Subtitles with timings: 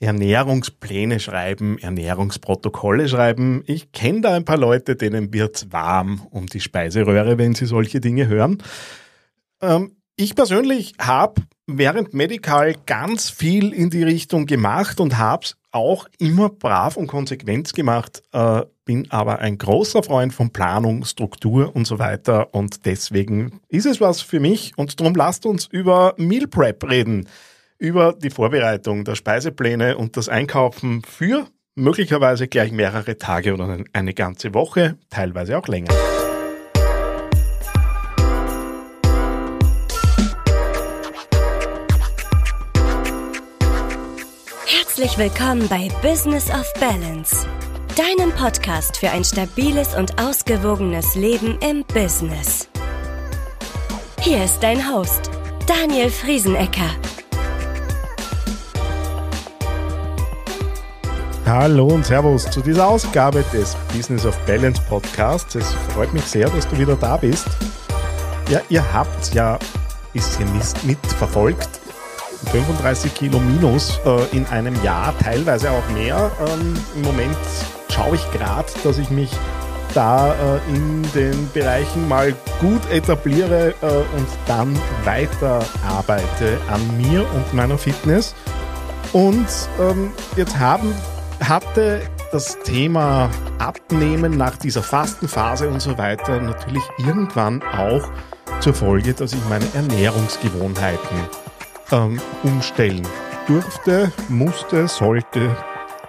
[0.00, 3.62] Ernährungspläne schreiben, Ernährungsprotokolle schreiben.
[3.66, 8.00] Ich kenne da ein paar Leute, denen wird's warm um die Speiseröhre, wenn sie solche
[8.00, 8.62] Dinge hören.
[9.60, 15.56] Ähm, ich persönlich habe während Medical ganz viel in die Richtung gemacht und habe es
[15.72, 21.74] auch immer brav und konsequent gemacht, äh, bin aber ein großer Freund von Planung, Struktur
[21.74, 26.14] und so weiter und deswegen ist es was für mich und darum lasst uns über
[26.16, 27.28] Meal Prep reden,
[27.78, 34.14] über die Vorbereitung der Speisepläne und das Einkaufen für möglicherweise gleich mehrere Tage oder eine
[34.14, 35.92] ganze Woche, teilweise auch länger.
[44.66, 47.46] Herzlich willkommen bei Business of Balance,
[47.96, 52.68] deinem Podcast für ein stabiles und ausgewogenes Leben im Business.
[54.20, 55.30] Hier ist dein Host,
[55.66, 56.90] Daniel Friesenecker.
[61.46, 65.54] Hallo und Servus zu dieser Ausgabe des Business of Balance Podcasts.
[65.54, 67.46] Es freut mich sehr, dass du wieder da bist.
[68.50, 69.60] Ja, ihr habt ja ein
[70.12, 70.48] bisschen
[70.82, 71.68] mitverfolgt,
[72.50, 76.32] 35 Kilo minus äh, in einem Jahr, teilweise auch mehr.
[76.40, 77.36] Ähm, Im Moment
[77.90, 79.30] schaue ich gerade, dass ich mich
[79.94, 87.20] da äh, in den Bereichen mal gut etabliere äh, und dann weiter arbeite an mir
[87.20, 88.34] und meiner Fitness.
[89.12, 89.46] Und
[89.80, 90.92] ähm, jetzt haben,
[91.40, 98.10] hatte das Thema Abnehmen nach dieser Fastenphase und so weiter natürlich irgendwann auch
[98.60, 101.18] zur Folge, dass ich meine Ernährungsgewohnheiten
[101.92, 103.06] ähm, umstellen
[103.46, 105.54] durfte, musste, sollte.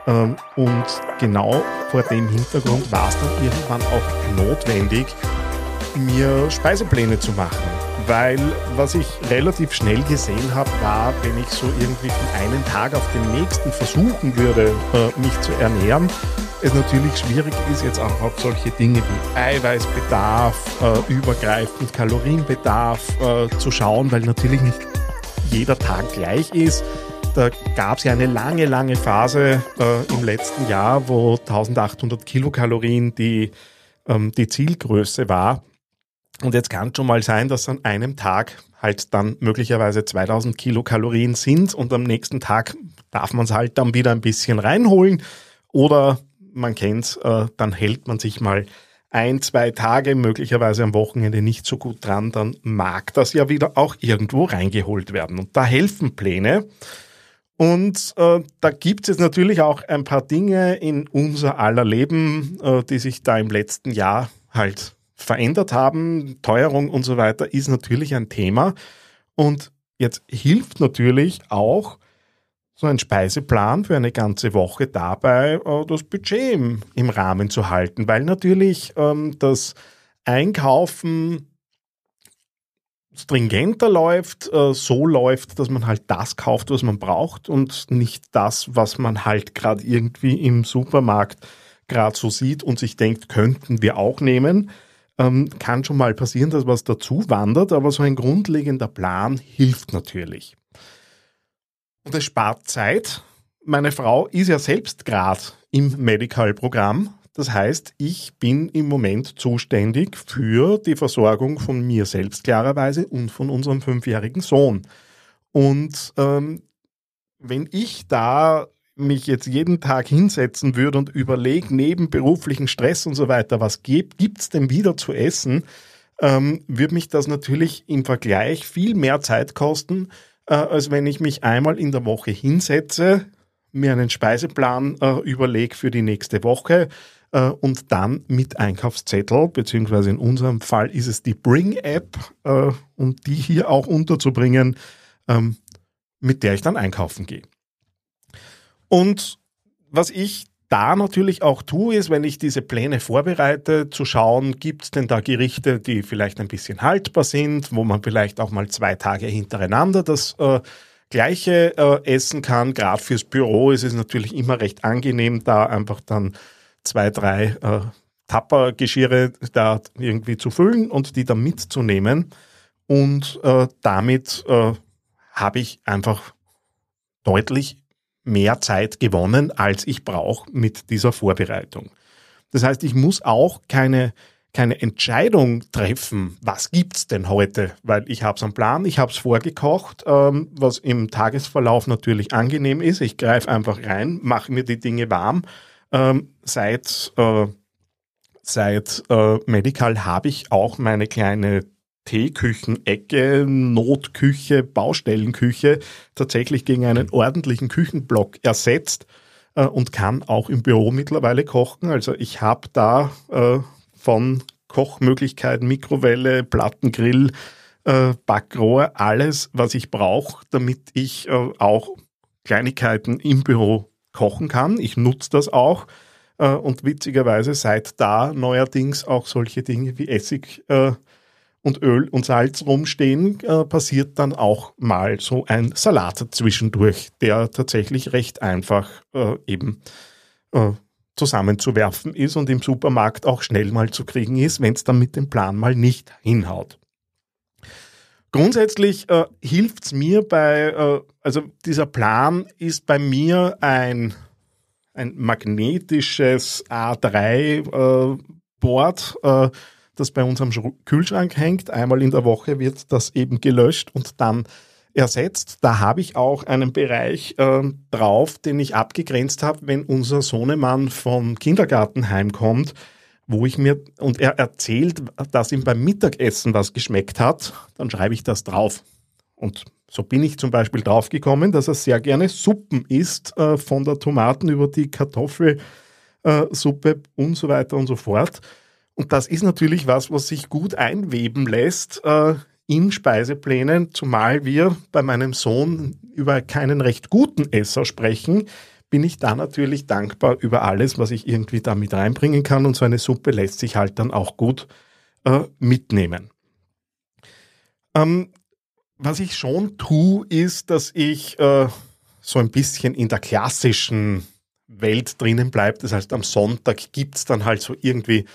[0.08, 0.86] Ähm, und
[1.19, 5.08] genau vor dem Hintergrund war es dann irgendwann auch notwendig,
[5.95, 7.86] mir Speisepläne zu machen.
[8.06, 8.40] Weil
[8.76, 13.06] was ich relativ schnell gesehen habe, war, wenn ich so irgendwie von einem Tag auf
[13.14, 14.72] den nächsten versuchen würde,
[15.17, 16.08] mich zu ernähren,
[16.62, 23.47] es natürlich schwierig ist, jetzt auch auf solche Dinge wie Eiweißbedarf, äh, übergreifend Kalorienbedarf äh,
[23.57, 24.80] zu schauen, weil natürlich nicht
[25.52, 26.84] jeder Tag gleich ist.
[27.36, 33.13] Da gab es ja eine lange, lange Phase äh, im letzten Jahr, wo 1800 Kilokalorien
[33.13, 33.52] die,
[34.07, 35.63] ähm, die Zielgröße war.
[36.44, 41.34] Und jetzt kann schon mal sein, dass an einem Tag halt dann möglicherweise 2000 Kilokalorien
[41.34, 42.75] sind und am nächsten Tag
[43.09, 45.24] darf man es halt dann wieder ein bisschen reinholen.
[45.72, 46.20] Oder
[46.53, 48.66] man kennt äh, dann hält man sich mal
[49.09, 53.78] ein, zwei Tage, möglicherweise am Wochenende nicht so gut dran, dann mag das ja wieder
[53.78, 55.40] auch irgendwo reingeholt werden.
[55.40, 56.68] Und da helfen Pläne.
[57.56, 62.84] Und äh, da gibt es natürlich auch ein paar Dinge in unser aller Leben, äh,
[62.84, 66.41] die sich da im letzten Jahr halt verändert haben.
[66.41, 68.73] Teuerung und so weiter ist natürlich ein Thema.
[69.35, 71.97] Und jetzt hilft natürlich auch
[72.75, 76.53] so ein Speiseplan für eine ganze Woche dabei, äh, das Budget
[76.94, 79.73] im, Rahmen zu halten, weil natürlich ähm, das
[80.25, 81.47] Einkaufen
[83.16, 88.25] stringenter läuft, äh, so läuft, dass man halt das kauft, was man braucht und nicht
[88.31, 91.47] das, was man halt gerade irgendwie im Supermarkt
[91.88, 94.69] gerade so sieht und sich denkt, könnten wir auch nehmen.
[95.19, 99.94] Ähm, kann schon mal passieren, dass was dazu wandert, aber so ein grundlegender Plan hilft
[99.94, 100.55] natürlich.
[102.03, 103.23] Und es spart Zeit.
[103.66, 105.41] Meine Frau ist ja selbst gerade
[105.72, 107.13] im Medical-Programm.
[107.33, 113.29] Das heißt, ich bin im Moment zuständig für die Versorgung von mir selbst klarerweise und
[113.29, 114.88] von unserem fünfjährigen Sohn.
[115.51, 116.63] Und ähm,
[117.39, 118.67] wenn ich da
[118.97, 123.84] mich jetzt jeden Tag hinsetzen würde und überlege, neben beruflichen Stress und so weiter, was
[123.84, 125.63] gibt es denn wieder zu essen,
[126.22, 130.09] ähm, würde mich das natürlich im Vergleich viel mehr Zeit kosten,
[130.47, 133.25] äh, als wenn ich mich einmal in der Woche hinsetze,
[133.72, 136.90] mir einen Speiseplan äh, überlege für die nächste Woche
[137.31, 143.16] äh, und dann mit Einkaufszettel, beziehungsweise in unserem Fall ist es die Bring-App, äh, um
[143.16, 144.78] die hier auch unterzubringen,
[145.28, 145.57] ähm,
[146.19, 147.44] mit der ich dann einkaufen gehe.
[148.90, 149.38] Und
[149.89, 154.84] was ich da natürlich auch tue, ist, wenn ich diese Pläne vorbereite, zu schauen, gibt
[154.84, 158.68] es denn da Gerichte, die vielleicht ein bisschen haltbar sind, wo man vielleicht auch mal
[158.68, 160.60] zwei Tage hintereinander das äh,
[161.10, 162.74] gleiche äh, essen kann.
[162.74, 166.36] Gerade fürs Büro ist es natürlich immer recht angenehm, da einfach dann
[166.83, 167.81] zwei, drei äh,
[168.28, 172.31] Tappergeschirre da irgendwie zu füllen und die dann mitzunehmen.
[172.88, 174.74] Und äh, damit äh,
[175.31, 176.33] habe ich einfach
[177.24, 177.78] deutlich
[178.27, 181.91] mehr Zeit gewonnen, als ich brauche mit dieser Vorbereitung.
[182.51, 184.13] Das heißt, ich muss auch keine
[184.53, 189.12] keine Entscheidung treffen, was gibt's denn heute, weil ich habe es am Plan, ich habe
[189.12, 193.01] es vorgekocht, ähm, was im Tagesverlauf natürlich angenehm ist.
[193.01, 195.44] Ich greife einfach rein, mache mir die Dinge warm.
[195.91, 197.45] Ähm, seit äh,
[198.41, 201.63] seit äh, Medical habe ich auch meine kleine
[202.07, 205.80] Teeküchenecke, Notküche, Baustellenküche
[206.15, 209.06] tatsächlich gegen einen ordentlichen Küchenblock ersetzt
[209.56, 211.89] äh, und kann auch im Büro mittlerweile kochen.
[211.89, 213.59] Also ich habe da äh,
[213.94, 217.31] von Kochmöglichkeiten, Mikrowelle, Plattengrill,
[217.83, 221.89] äh, Backrohr, alles, was ich brauche, damit ich äh, auch
[222.45, 224.80] Kleinigkeiten im Büro kochen kann.
[224.80, 225.88] Ich nutze das auch.
[226.38, 230.94] Äh, und witzigerweise seit da neuerdings auch solche Dinge wie Essig äh,
[231.68, 237.52] und Öl und Salz rumstehen, äh, passiert dann auch mal so ein Salat zwischendurch, der
[237.52, 239.81] tatsächlich recht einfach äh, eben
[240.54, 240.72] äh,
[241.18, 245.18] zusammenzuwerfen ist und im Supermarkt auch schnell mal zu kriegen ist, wenn es dann mit
[245.18, 246.80] dem Plan mal nicht hinhaut.
[248.31, 254.14] Grundsätzlich äh, hilft es mir bei, äh, also dieser Plan ist bei mir ein,
[254.94, 259.50] ein magnetisches A3-Board, äh,
[259.99, 260.51] das bei unserem
[260.85, 261.69] Kühlschrank hängt.
[261.69, 264.45] Einmal in der Woche wird das eben gelöscht und dann
[264.97, 265.59] ersetzt.
[265.61, 267.61] Da habe ich auch einen Bereich äh,
[267.91, 272.73] drauf, den ich abgegrenzt habe, wenn unser Sohnemann vom Kindergarten heimkommt,
[273.27, 278.13] wo ich mir, und er erzählt, dass ihm beim Mittagessen was geschmeckt hat, dann schreibe
[278.13, 278.83] ich das drauf.
[279.35, 283.83] Und so bin ich zum Beispiel draufgekommen, dass er sehr gerne Suppen isst, äh, von
[283.83, 285.59] der Tomaten über die Kartoffelsuppe
[286.23, 288.41] äh, und so weiter und so fort.
[288.97, 292.33] Und das ist natürlich was, was sich gut einweben lässt äh,
[292.65, 298.49] in Speiseplänen, zumal wir bei meinem Sohn über keinen recht guten Esser sprechen,
[298.89, 302.65] bin ich da natürlich dankbar über alles, was ich irgendwie da mit reinbringen kann.
[302.65, 304.67] Und so eine Suppe lässt sich halt dann auch gut
[305.25, 306.31] äh, mitnehmen.
[307.94, 308.31] Ähm,
[308.97, 311.67] was ich schon tue, ist, dass ich äh,
[312.19, 314.25] so ein bisschen in der klassischen
[314.67, 315.77] Welt drinnen bleibe.
[315.77, 318.25] Das heißt, am Sonntag gibt's dann halt so irgendwie